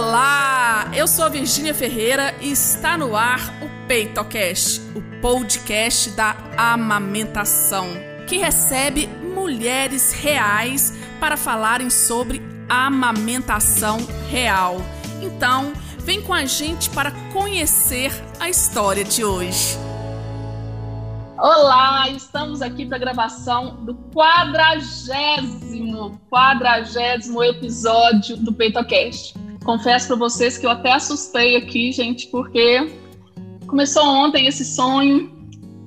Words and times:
Olá, 0.00 0.92
eu 0.94 1.08
sou 1.08 1.24
a 1.24 1.28
Virgínia 1.28 1.74
Ferreira 1.74 2.32
e 2.40 2.52
está 2.52 2.96
no 2.96 3.16
ar 3.16 3.40
o 3.60 3.68
PeitoCast, 3.88 4.80
o 4.94 5.02
podcast 5.20 6.10
da 6.10 6.36
amamentação, 6.56 7.88
que 8.28 8.36
recebe 8.36 9.08
mulheres 9.08 10.12
reais 10.12 10.96
para 11.18 11.36
falarem 11.36 11.90
sobre 11.90 12.40
amamentação 12.68 13.98
real. 14.30 14.76
Então, 15.20 15.72
vem 15.98 16.22
com 16.22 16.32
a 16.32 16.44
gente 16.44 16.88
para 16.90 17.10
conhecer 17.32 18.12
a 18.38 18.48
história 18.48 19.02
de 19.02 19.24
hoje. 19.24 19.76
Olá, 21.36 22.08
estamos 22.08 22.62
aqui 22.62 22.86
para 22.86 22.98
a 22.98 23.00
gravação 23.00 23.84
do 23.84 23.96
quadragésimo, 24.14 26.20
quadragésimo 26.30 27.42
episódio 27.42 28.36
do 28.36 28.52
PeitoCast. 28.52 29.47
Confesso 29.68 30.08
para 30.08 30.16
vocês 30.16 30.56
que 30.56 30.64
eu 30.64 30.70
até 30.70 30.94
assustei 30.94 31.54
aqui, 31.54 31.92
gente, 31.92 32.26
porque 32.28 32.90
começou 33.66 34.02
ontem 34.02 34.46
esse 34.46 34.64
sonho 34.64 35.30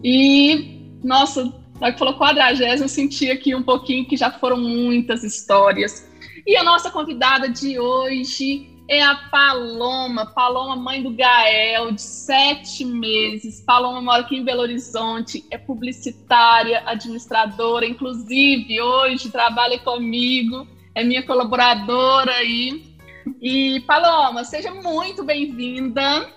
e, 0.04 1.00
nossa, 1.04 1.52
na 1.80 1.92
que 1.92 1.98
falou 1.98 2.14
quadragésimo, 2.14 2.84
eu 2.84 2.88
senti 2.88 3.32
aqui 3.32 3.56
um 3.56 3.64
pouquinho 3.64 4.06
que 4.06 4.16
já 4.16 4.30
foram 4.30 4.58
muitas 4.58 5.24
histórias. 5.24 6.08
E 6.46 6.56
a 6.56 6.64
nossa 6.64 6.92
convidada 6.92 7.50
de 7.50 7.80
hoje 7.80 8.70
é 8.88 9.02
a 9.02 9.16
Paloma, 9.32 10.28
Paloma, 10.28 10.76
mãe 10.76 11.02
do 11.02 11.10
Gael, 11.10 11.92
de 11.92 12.04
sete 12.04 12.86
meses. 12.86 13.62
Paloma 13.62 14.00
mora 14.00 14.22
aqui 14.22 14.36
em 14.36 14.44
Belo 14.44 14.62
Horizonte, 14.62 15.44
é 15.50 15.58
publicitária, 15.58 16.84
administradora, 16.86 17.88
inclusive 17.88 18.80
hoje 18.80 19.32
trabalha 19.32 19.80
comigo, 19.80 20.68
é 20.94 21.04
minha 21.04 21.26
colaboradora 21.26 22.32
aí. 22.34 22.91
E 23.42 23.80
Paloma, 23.82 24.44
seja 24.44 24.72
muito 24.74 25.24
bem-vinda. 25.24 26.30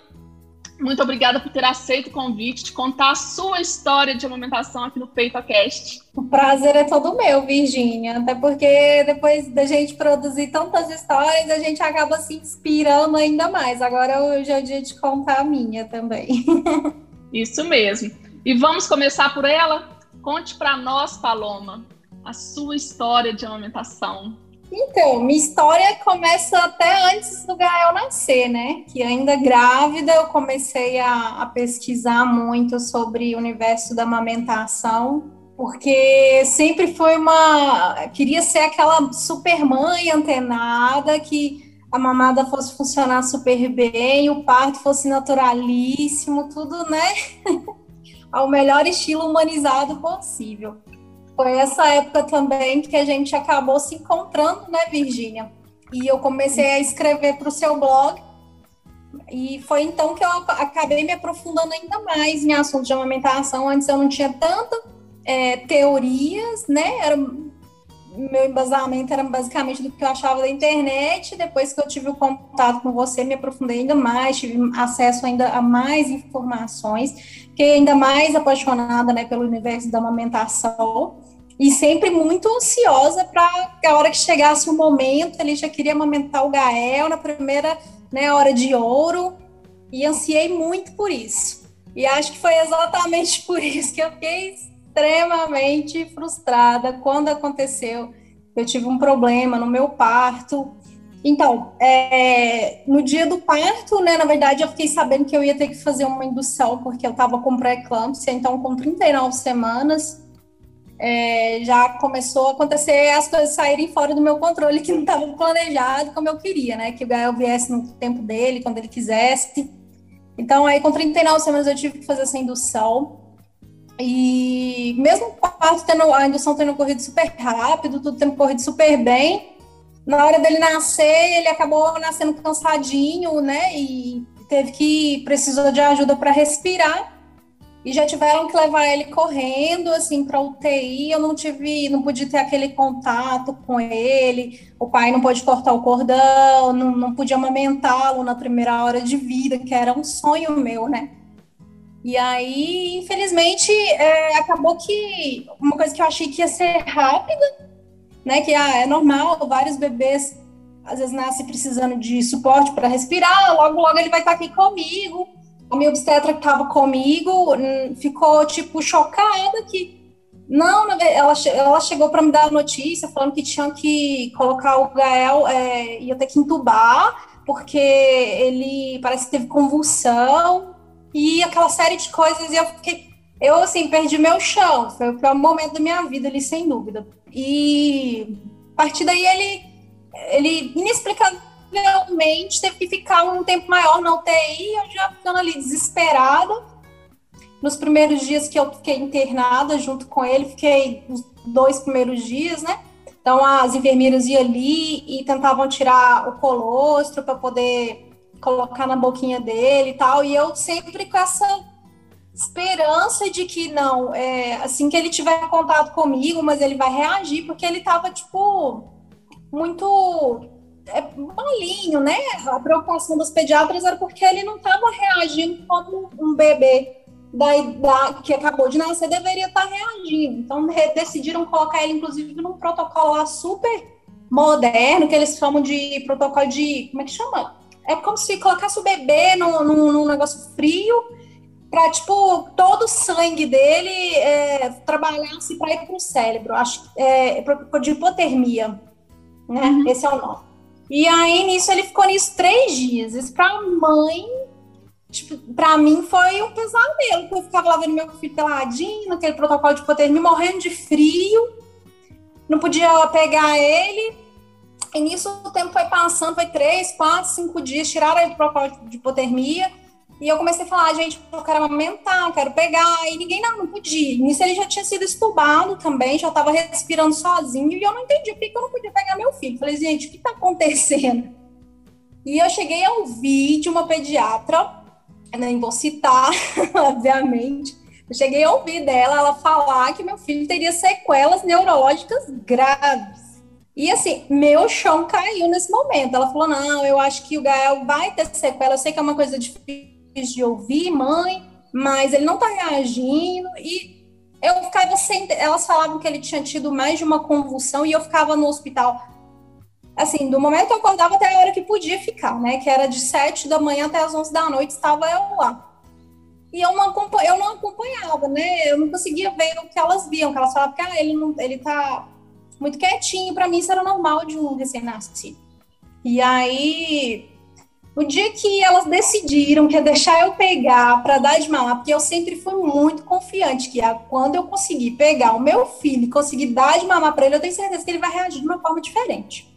Muito 0.80 1.00
obrigada 1.02 1.38
por 1.38 1.52
ter 1.52 1.64
aceito 1.64 2.08
o 2.08 2.10
convite 2.10 2.64
de 2.64 2.72
contar 2.72 3.12
a 3.12 3.14
sua 3.14 3.60
história 3.60 4.14
de 4.14 4.26
amamentação 4.26 4.84
aqui 4.84 4.98
no 4.98 5.06
PeitoCast. 5.06 6.02
O 6.14 6.24
prazer 6.24 6.74
é 6.74 6.84
todo 6.84 7.16
meu, 7.16 7.42
Virgínia, 7.42 8.18
até 8.18 8.34
porque 8.34 9.04
depois 9.04 9.48
da 9.48 9.64
gente 9.64 9.94
produzir 9.94 10.48
tantas 10.48 10.90
histórias, 10.90 11.48
a 11.50 11.58
gente 11.58 11.80
acaba 11.80 12.18
se 12.18 12.34
inspirando 12.34 13.16
ainda 13.16 13.48
mais. 13.48 13.80
Agora 13.80 14.22
hoje 14.24 14.50
é 14.50 14.58
o 14.58 14.62
dia 14.62 14.82
de 14.82 14.98
contar 15.00 15.40
a 15.40 15.44
minha 15.44 15.84
também. 15.84 16.44
Isso 17.32 17.64
mesmo. 17.64 18.10
E 18.44 18.54
vamos 18.54 18.86
começar 18.86 19.32
por 19.32 19.44
ela? 19.44 19.88
Conte 20.22 20.56
para 20.56 20.76
nós, 20.76 21.16
Paloma, 21.16 21.84
a 22.24 22.32
sua 22.32 22.74
história 22.74 23.32
de 23.32 23.46
amamentação. 23.46 24.36
Então, 24.76 25.20
minha 25.22 25.38
história 25.38 25.94
começa 26.04 26.58
até 26.58 27.14
antes 27.14 27.46
do 27.46 27.56
Gael 27.56 27.94
nascer, 27.94 28.48
né? 28.48 28.82
Que 28.88 29.04
ainda 29.04 29.36
grávida 29.36 30.12
eu 30.12 30.26
comecei 30.26 30.98
a, 30.98 31.42
a 31.42 31.46
pesquisar 31.46 32.24
muito 32.24 32.80
sobre 32.80 33.36
o 33.36 33.38
universo 33.38 33.94
da 33.94 34.02
amamentação, 34.02 35.30
porque 35.56 36.44
sempre 36.44 36.92
foi 36.92 37.16
uma. 37.16 38.08
Queria 38.12 38.42
ser 38.42 38.58
aquela 38.58 39.12
super 39.12 39.64
mãe 39.64 40.10
antenada 40.10 41.20
que 41.20 41.72
a 41.92 41.98
mamada 41.98 42.44
fosse 42.46 42.76
funcionar 42.76 43.22
super 43.22 43.68
bem, 43.68 44.28
o 44.28 44.42
parto 44.42 44.80
fosse 44.80 45.08
naturalíssimo, 45.08 46.48
tudo, 46.48 46.90
né? 46.90 47.14
Ao 48.32 48.48
melhor 48.48 48.84
estilo 48.88 49.30
humanizado 49.30 50.00
possível. 50.00 50.78
Foi 51.36 51.52
essa 51.52 51.86
época 51.88 52.22
também 52.24 52.80
que 52.80 52.96
a 52.96 53.04
gente 53.04 53.34
acabou 53.34 53.80
se 53.80 53.96
encontrando, 53.96 54.70
né, 54.70 54.80
Virgínia? 54.90 55.50
E 55.92 56.06
eu 56.06 56.18
comecei 56.18 56.66
a 56.66 56.80
escrever 56.80 57.36
para 57.36 57.48
o 57.48 57.52
seu 57.52 57.78
blog. 57.78 58.22
E 59.30 59.60
foi 59.62 59.82
então 59.82 60.14
que 60.14 60.24
eu 60.24 60.28
acabei 60.28 61.04
me 61.04 61.12
aprofundando 61.12 61.72
ainda 61.72 62.00
mais 62.00 62.44
em 62.44 62.52
assuntos 62.52 62.86
de 62.86 62.92
amamentação. 62.92 63.68
Antes 63.68 63.88
eu 63.88 63.96
não 63.96 64.08
tinha 64.08 64.32
tanta 64.32 64.80
é, 65.24 65.56
teorias, 65.58 66.66
né? 66.68 66.98
Era, 67.00 67.16
meu 68.16 68.46
embasamento 68.46 69.12
era 69.12 69.22
basicamente 69.24 69.82
do 69.82 69.90
que 69.90 70.04
eu 70.04 70.08
achava 70.08 70.40
da 70.40 70.48
internet. 70.48 71.36
Depois 71.36 71.72
que 71.72 71.80
eu 71.80 71.88
tive 71.88 72.08
o 72.08 72.14
contato 72.14 72.80
com 72.80 72.92
você, 72.92 73.24
me 73.24 73.34
aprofundei 73.34 73.80
ainda 73.80 73.94
mais, 73.94 74.38
tive 74.38 74.58
acesso 74.78 75.26
ainda 75.26 75.48
a 75.48 75.60
mais 75.60 76.08
informações. 76.08 77.12
Fiquei 77.50 77.74
ainda 77.74 77.94
mais 77.94 78.34
apaixonada 78.34 79.12
né, 79.12 79.24
pelo 79.24 79.42
universo 79.42 79.90
da 79.90 79.98
amamentação 79.98 81.16
e 81.58 81.70
sempre 81.70 82.10
muito 82.10 82.48
ansiosa 82.48 83.24
para 83.24 83.70
a 83.86 83.94
hora 83.94 84.10
que 84.10 84.16
chegasse 84.16 84.68
o 84.68 84.72
momento, 84.72 85.40
ele 85.40 85.54
já 85.54 85.68
queria 85.68 85.92
amamentar 85.92 86.44
o 86.44 86.50
Gael 86.50 87.08
na 87.08 87.16
primeira 87.16 87.78
né, 88.12 88.32
hora 88.32 88.52
de 88.52 88.74
ouro, 88.74 89.34
e 89.92 90.04
ansiei 90.04 90.48
muito 90.48 90.92
por 90.92 91.10
isso. 91.10 91.64
E 91.94 92.04
acho 92.04 92.32
que 92.32 92.38
foi 92.38 92.54
exatamente 92.54 93.42
por 93.46 93.62
isso 93.62 93.94
que 93.94 94.02
eu 94.02 94.10
fiquei 94.12 94.56
extremamente 94.94 96.04
frustrada 96.14 96.92
quando 96.92 97.28
aconteceu. 97.28 98.14
Eu 98.54 98.64
tive 98.64 98.86
um 98.86 98.96
problema 98.96 99.58
no 99.58 99.66
meu 99.66 99.88
parto. 99.88 100.76
Então, 101.24 101.72
é, 101.80 102.82
no 102.86 103.02
dia 103.02 103.26
do 103.26 103.38
parto, 103.38 104.00
né, 104.00 104.16
na 104.16 104.24
verdade, 104.24 104.62
eu 104.62 104.68
fiquei 104.68 104.86
sabendo 104.86 105.24
que 105.24 105.36
eu 105.36 105.42
ia 105.42 105.56
ter 105.56 105.68
que 105.68 105.74
fazer 105.74 106.04
uma 106.04 106.24
indução, 106.24 106.78
porque 106.78 107.04
eu 107.06 107.10
estava 107.10 107.40
com 107.40 107.56
pré-eclâmpsia, 107.56 108.32
então 108.32 108.60
com 108.60 108.76
39 108.76 109.32
semanas, 109.32 110.22
é, 110.98 111.60
já 111.64 111.88
começou 111.98 112.48
a 112.48 112.52
acontecer 112.52 113.10
as 113.10 113.26
coisas 113.26 113.54
saírem 113.54 113.88
fora 113.88 114.14
do 114.14 114.20
meu 114.20 114.38
controle, 114.38 114.80
que 114.80 114.92
não 114.92 115.00
estava 115.00 115.26
planejado 115.28 116.12
como 116.12 116.28
eu 116.28 116.36
queria, 116.36 116.76
né? 116.76 116.92
Que 116.92 117.04
o 117.04 117.06
Gael 117.06 117.32
viesse 117.32 117.72
no 117.72 117.88
tempo 117.94 118.22
dele, 118.22 118.62
quando 118.62 118.78
ele 118.78 118.88
quisesse. 118.88 119.72
Então, 120.36 120.66
aí 120.66 120.80
com 120.80 120.92
39 120.92 121.40
semanas 121.40 121.66
eu 121.66 121.74
tive 121.74 121.98
que 121.98 122.06
fazer 122.06 122.22
essa 122.22 122.38
indução. 122.38 123.23
E 123.98 124.94
mesmo 124.98 125.26
o 125.26 125.48
parto 125.48 125.84
tendo, 125.86 126.12
a 126.12 126.26
indução 126.26 126.54
tendo 126.54 126.74
corrido 126.74 127.00
super 127.00 127.32
rápido, 127.38 128.00
tudo 128.00 128.18
tendo 128.18 128.36
corrido 128.36 128.60
super 128.60 128.96
bem, 128.96 129.56
na 130.06 130.24
hora 130.24 130.38
dele 130.38 130.58
nascer, 130.58 131.38
ele 131.38 131.48
acabou 131.48 131.98
nascendo 131.98 132.34
cansadinho, 132.34 133.40
né? 133.40 133.76
E 133.76 134.26
teve 134.48 134.72
que 134.72 135.22
precisou 135.24 135.72
de 135.72 135.80
ajuda 135.80 136.16
para 136.16 136.30
respirar 136.30 137.14
e 137.84 137.92
já 137.92 138.06
tiveram 138.06 138.48
que 138.48 138.56
levar 138.56 138.86
ele 138.86 139.04
correndo 139.04 139.90
assim 139.90 140.24
para 140.24 140.40
UTI. 140.40 141.10
Eu 141.10 141.20
não 141.20 141.34
tive, 141.34 141.88
não 141.88 142.02
pude 142.02 142.26
ter 142.26 142.38
aquele 142.38 142.70
contato 142.70 143.54
com 143.66 143.78
ele. 143.78 144.72
O 144.78 144.88
pai 144.88 145.10
não 145.10 145.20
pôde 145.20 145.42
cortar 145.42 145.72
o 145.72 145.82
cordão, 145.82 146.72
não, 146.72 146.96
não 146.96 147.14
podia 147.14 147.36
amamentá-lo 147.36 148.24
na 148.24 148.34
primeira 148.34 148.84
hora 148.84 149.00
de 149.00 149.16
vida, 149.16 149.58
que 149.58 149.74
era 149.74 149.96
um 149.98 150.02
sonho 150.02 150.52
meu, 150.52 150.88
né? 150.88 151.10
E 152.04 152.16
aí, 152.16 152.98
infelizmente, 152.98 153.72
é, 153.72 154.36
acabou 154.36 154.76
que 154.76 155.46
uma 155.58 155.76
coisa 155.76 155.94
que 155.94 156.02
eu 156.02 156.06
achei 156.06 156.28
que 156.28 156.42
ia 156.42 156.48
ser 156.48 156.84
rápida, 156.86 157.68
né? 158.24 158.42
Que 158.42 158.54
ah, 158.54 158.82
é 158.82 158.86
normal, 158.86 159.38
vários 159.48 159.76
bebês 159.76 160.38
às 160.84 160.98
vezes 160.98 161.14
nascem 161.14 161.46
precisando 161.46 161.96
de 161.96 162.22
suporte 162.22 162.70
para 162.72 162.88
respirar, 162.88 163.56
logo, 163.56 163.80
logo 163.80 163.98
ele 163.98 164.10
vai 164.10 164.20
estar 164.20 164.32
aqui 164.32 164.50
comigo 164.50 165.26
a 165.70 165.76
minha 165.76 165.90
obstetra 165.90 166.32
que 166.32 166.38
estava 166.38 166.66
comigo 166.66 167.54
hum, 167.54 167.96
ficou, 167.96 168.46
tipo, 168.46 168.82
chocada 168.82 169.62
que. 169.68 170.02
Não, 170.46 170.90
ela, 171.00 171.32
ela 171.46 171.80
chegou 171.80 172.10
para 172.10 172.20
me 172.20 172.30
dar 172.30 172.48
a 172.48 172.50
notícia 172.50 173.08
falando 173.08 173.32
que 173.32 173.42
tinha 173.42 173.70
que 173.70 174.30
colocar 174.36 174.76
o 174.76 174.92
Gael, 174.92 175.48
é, 175.48 176.02
ia 176.02 176.14
ter 176.14 176.26
que 176.26 176.38
entubar, 176.38 177.40
porque 177.46 177.78
ele 177.78 178.98
parece 179.00 179.24
que 179.24 179.30
teve 179.30 179.46
convulsão 179.46 180.73
e 181.14 181.42
aquela 181.44 181.68
série 181.68 181.96
de 181.96 182.10
coisas. 182.10 182.50
E 182.50 182.56
eu 182.56 182.66
fiquei. 182.66 183.14
Eu, 183.40 183.56
assim, 183.56 183.88
perdi 183.88 184.18
meu 184.18 184.40
chão. 184.40 184.90
Foi 184.90 185.10
o 185.10 185.18
pior 185.18 185.34
momento 185.34 185.74
da 185.74 185.80
minha 185.80 186.02
vida 186.02 186.28
ali, 186.28 186.40
sem 186.40 186.68
dúvida. 186.68 187.06
E 187.32 188.36
a 188.72 188.82
partir 188.82 189.04
daí 189.04 189.24
ele, 189.24 189.62
ele 190.32 190.72
inexplicável 190.74 191.38
realmente 191.74 192.60
teve 192.60 192.76
que 192.76 192.88
ficar 192.88 193.24
um 193.24 193.42
tempo 193.42 193.68
maior 193.68 194.00
na 194.00 194.14
UTI, 194.14 194.74
eu 194.74 194.90
já 194.90 195.10
ficando 195.10 195.38
ali 195.38 195.54
desesperada. 195.54 196.54
Nos 197.60 197.76
primeiros 197.76 198.20
dias 198.20 198.46
que 198.46 198.58
eu 198.58 198.72
fiquei 198.72 198.96
internada 198.96 199.78
junto 199.78 200.06
com 200.06 200.24
ele, 200.24 200.44
fiquei 200.44 201.04
os 201.08 201.24
dois 201.46 201.80
primeiros 201.80 202.22
dias, 202.22 202.62
né? 202.62 202.78
Então 203.20 203.42
as 203.44 203.74
enfermeiras 203.74 204.26
iam 204.26 204.40
ali 204.40 205.02
e 205.08 205.24
tentavam 205.24 205.68
tirar 205.68 206.28
o 206.28 206.38
colostro 206.38 207.22
para 207.22 207.34
poder 207.34 208.03
colocar 208.44 208.86
na 208.86 208.94
boquinha 208.94 209.40
dele 209.40 209.90
e 209.90 209.94
tal, 209.94 210.22
e 210.22 210.34
eu 210.34 210.54
sempre 210.54 211.06
com 211.06 211.16
essa 211.16 211.64
esperança 212.34 213.30
de 213.30 213.46
que 213.46 213.72
não, 213.72 214.14
é, 214.14 214.56
assim 214.56 214.90
que 214.90 214.96
ele 214.96 215.08
tiver 215.08 215.48
contato 215.48 215.94
comigo, 215.94 216.42
mas 216.42 216.60
ele 216.60 216.74
vai 216.74 216.92
reagir, 216.92 217.46
porque 217.46 217.64
ele 217.64 217.80
tava, 217.80 218.10
tipo, 218.10 218.84
muito 219.50 220.50
é 220.86 221.00
malinho, 221.16 222.00
né? 222.00 222.18
A 222.46 222.60
preocupação 222.60 223.16
dos 223.16 223.30
pediatras 223.30 223.84
era 223.84 223.96
porque 223.96 224.22
ele 224.22 224.42
não 224.42 224.56
estava 224.56 224.90
reagindo 224.90 225.66
como 225.66 226.10
um 226.20 226.34
bebê 226.34 227.04
da, 227.32 227.46
da, 227.62 228.14
que 228.22 228.34
acabou 228.34 228.68
de 228.68 228.76
nascer 228.76 229.08
deveria 229.08 229.46
estar 229.46 229.66
tá 229.66 229.74
reagindo. 229.74 230.40
Então 230.40 230.66
decidiram 230.94 231.46
colocar 231.46 231.82
ele, 231.82 231.94
inclusive, 231.94 232.34
num 232.34 232.58
protocolo 232.58 233.14
lá 233.14 233.24
super 233.24 233.94
moderno, 234.30 235.08
que 235.08 235.14
eles 235.14 235.38
chamam 235.38 235.62
de 235.62 236.00
protocolo 236.00 236.48
de. 236.48 236.88
Como 236.90 237.00
é 237.00 237.04
que 237.04 237.12
chama? 237.12 237.63
É 237.86 237.96
como 237.96 238.16
se 238.16 238.38
colocasse 238.38 238.78
o 238.78 238.82
bebê 238.82 239.36
num, 239.36 239.62
num, 239.62 239.92
num 239.92 240.06
negócio 240.06 240.54
frio 240.54 240.94
para 241.70 241.90
tipo 241.90 242.48
todo 242.56 242.84
o 242.84 242.88
sangue 242.88 243.46
dele 243.46 244.14
é, 244.14 244.70
trabalhasse 244.86 245.56
para 245.56 245.74
ir 245.74 245.86
para 245.86 245.96
o 245.96 246.00
cérebro, 246.00 246.54
acho 246.54 246.88
é, 246.96 247.44
de 247.80 247.90
hipotermia, 247.90 248.80
né? 249.48 249.62
Uhum. 249.62 249.88
Esse 249.88 250.06
é 250.06 250.08
o 250.08 250.16
nome. 250.16 250.44
E 250.88 251.08
aí 251.08 251.44
nisso 251.44 251.72
ele 251.72 251.82
ficou 251.82 252.06
nisso 252.06 252.36
três 252.36 252.76
dias. 252.76 253.14
Isso 253.14 253.34
para 253.34 253.60
mãe, 253.62 254.24
tipo, 255.10 255.36
para 255.52 255.76
mim 255.76 256.02
foi 256.02 256.42
um 256.42 256.52
pesadelo, 256.52 257.28
eu 257.32 257.42
ficava 257.42 257.70
lá 257.70 257.76
vendo 257.78 257.94
meu 257.94 258.08
filho 258.12 258.34
peladinho, 258.34 259.08
naquele 259.08 259.34
protocolo 259.34 259.74
de 259.74 259.80
hipotermia, 259.80 260.22
morrendo 260.22 260.60
de 260.60 260.70
frio, 260.70 261.54
não 262.48 262.60
podia 262.60 263.06
pegar 263.08 263.58
ele. 263.58 264.23
E 264.94 265.00
nisso 265.00 265.28
o 265.44 265.50
tempo 265.50 265.72
foi 265.72 265.84
passando, 265.86 266.34
foi 266.34 266.46
três, 266.46 266.92
quatro, 266.92 267.30
cinco 267.30 267.60
dias, 267.60 267.90
tiraram 267.90 268.20
ele 268.20 268.30
do 268.30 268.36
protocolo 268.36 268.88
de 268.88 268.96
hipotermia 268.96 269.70
e 270.20 270.28
eu 270.28 270.36
comecei 270.36 270.64
a 270.64 270.68
falar, 270.68 270.94
gente, 270.94 271.20
eu 271.32 271.42
quero 271.42 271.64
amamentar, 271.64 272.28
eu 272.28 272.32
quero 272.32 272.52
pegar, 272.52 272.96
e 273.10 273.18
ninguém 273.18 273.40
não, 273.40 273.58
não 273.58 273.66
podia. 273.66 274.16
Nisso 274.18 274.42
ele 274.42 274.54
já 274.54 274.66
tinha 274.66 274.84
sido 274.84 275.04
estubado 275.04 275.76
também, 275.76 276.18
já 276.18 276.28
estava 276.28 276.52
respirando 276.52 277.14
sozinho, 277.14 277.72
e 277.72 277.82
eu 277.82 277.92
não 277.92 278.04
entendi 278.04 278.32
por 278.32 278.40
que 278.40 278.52
eu 278.54 278.62
não 278.62 278.70
podia 278.70 278.92
pegar 278.92 279.16
meu 279.16 279.32
filho. 279.32 279.58
Falei, 279.58 279.76
gente, 279.76 280.06
o 280.06 280.10
que 280.10 280.16
está 280.16 280.30
acontecendo? 280.30 281.34
E 282.24 282.38
eu 282.38 282.48
cheguei 282.48 282.84
a 282.84 282.92
ouvir 282.92 283.60
de 283.60 283.68
uma 283.68 283.86
pediatra, 283.86 284.82
nem 285.36 285.58
vou 285.58 285.72
citar, 285.72 286.30
obviamente, 286.74 287.76
eu 288.08 288.14
cheguei 288.14 288.44
a 288.44 288.52
ouvir 288.52 288.84
dela 288.84 289.18
ela 289.18 289.34
falar 289.34 289.92
que 289.94 290.02
meu 290.02 290.16
filho 290.16 290.46
teria 290.46 290.72
sequelas 290.72 291.42
neurológicas 291.42 292.30
graves. 292.46 293.23
E 293.76 293.90
assim, 293.90 294.24
meu 294.30 294.68
chão 294.68 295.06
caiu 295.06 295.48
nesse 295.48 295.70
momento. 295.70 296.14
Ela 296.14 296.30
falou: 296.30 296.48
não, 296.48 296.86
eu 296.86 296.98
acho 296.98 297.26
que 297.26 297.36
o 297.36 297.42
Gael 297.42 297.84
vai 297.84 298.14
ter 298.14 298.26
sequela. 298.34 298.74
Eu 298.74 298.78
sei 298.78 298.92
que 298.92 298.98
é 298.98 299.02
uma 299.02 299.14
coisa 299.14 299.38
difícil 299.38 299.94
de 300.14 300.44
ouvir, 300.44 300.90
mãe, 300.90 301.42
mas 301.72 302.12
ele 302.12 302.24
não 302.24 302.38
tá 302.38 302.46
reagindo. 302.46 303.48
E 303.58 304.06
eu 304.40 304.62
ficava 304.64 304.96
sem. 304.96 305.26
Elas 305.32 305.66
falavam 305.66 305.98
que 305.98 306.06
ele 306.06 306.20
tinha 306.20 306.42
tido 306.42 306.72
mais 306.72 306.98
de 306.98 307.04
uma 307.04 307.24
convulsão 307.24 307.84
e 307.84 307.92
eu 307.92 308.00
ficava 308.00 308.36
no 308.36 308.46
hospital. 308.46 309.08
Assim, 309.96 310.28
do 310.28 310.40
momento 310.40 310.68
que 310.68 310.72
eu 310.72 310.78
acordava 310.78 311.16
até 311.16 311.34
a 311.34 311.38
hora 311.38 311.52
que 311.52 311.62
podia 311.62 311.98
ficar, 312.00 312.40
né? 312.40 312.58
Que 312.58 312.68
era 312.68 312.86
de 312.86 313.00
sete 313.00 313.48
da 313.48 313.60
manhã 313.60 313.86
até 313.86 313.98
as 313.98 314.14
onze 314.14 314.32
da 314.32 314.48
noite, 314.50 314.70
estava 314.70 315.06
eu 315.06 315.36
lá. 315.36 315.70
E 316.52 316.60
eu 316.60 316.72
não, 316.72 316.94
eu 317.24 317.38
não 317.38 317.52
acompanhava, 317.54 318.28
né? 318.28 318.70
Eu 318.70 318.78
não 318.78 318.88
conseguia 318.88 319.30
ver 319.30 319.58
o 319.58 319.68
que 319.68 319.78
elas 319.78 320.08
viam, 320.08 320.30
que 320.30 320.38
elas 320.38 320.52
falavam 320.52 320.74
que 320.74 320.82
ah, 320.82 321.00
ele, 321.00 321.14
não, 321.14 321.34
ele 321.38 321.58
tá 321.58 322.08
muito 322.60 322.78
quietinho. 322.78 323.34
Para 323.34 323.48
mim, 323.48 323.58
isso 323.58 323.72
era 323.72 323.82
normal 323.82 324.24
de 324.24 324.38
um 324.38 324.54
recém-nascido. 324.54 325.38
E 326.04 326.20
aí, 326.20 327.30
o 327.96 328.02
dia 328.02 328.32
que 328.32 328.62
elas 328.62 328.86
decidiram 328.86 329.68
que 329.68 329.74
ia 329.74 329.82
deixar 329.82 330.26
eu 330.26 330.32
pegar 330.32 331.02
para 331.02 331.18
dar 331.18 331.38
de 331.38 331.48
mamar, 331.48 331.76
porque 331.76 331.94
eu 331.94 332.00
sempre 332.00 332.36
fui 332.36 332.54
muito 332.54 333.04
confiante 333.04 333.70
que 333.70 333.80
quando 334.08 334.34
eu 334.34 334.44
conseguir 334.44 334.92
pegar 334.92 335.32
o 335.32 335.40
meu 335.40 335.64
filho 335.64 336.04
e 336.04 336.10
conseguir 336.10 336.46
dar 336.46 336.78
de 336.78 336.86
mamar 336.86 337.14
para 337.14 337.26
ele, 337.26 337.36
eu 337.36 337.40
tenho 337.40 337.54
certeza 337.54 337.84
que 337.84 337.90
ele 337.90 337.98
vai 337.98 338.10
reagir 338.10 338.40
de 338.40 338.46
uma 338.46 338.58
forma 338.58 338.80
diferente. 338.80 339.48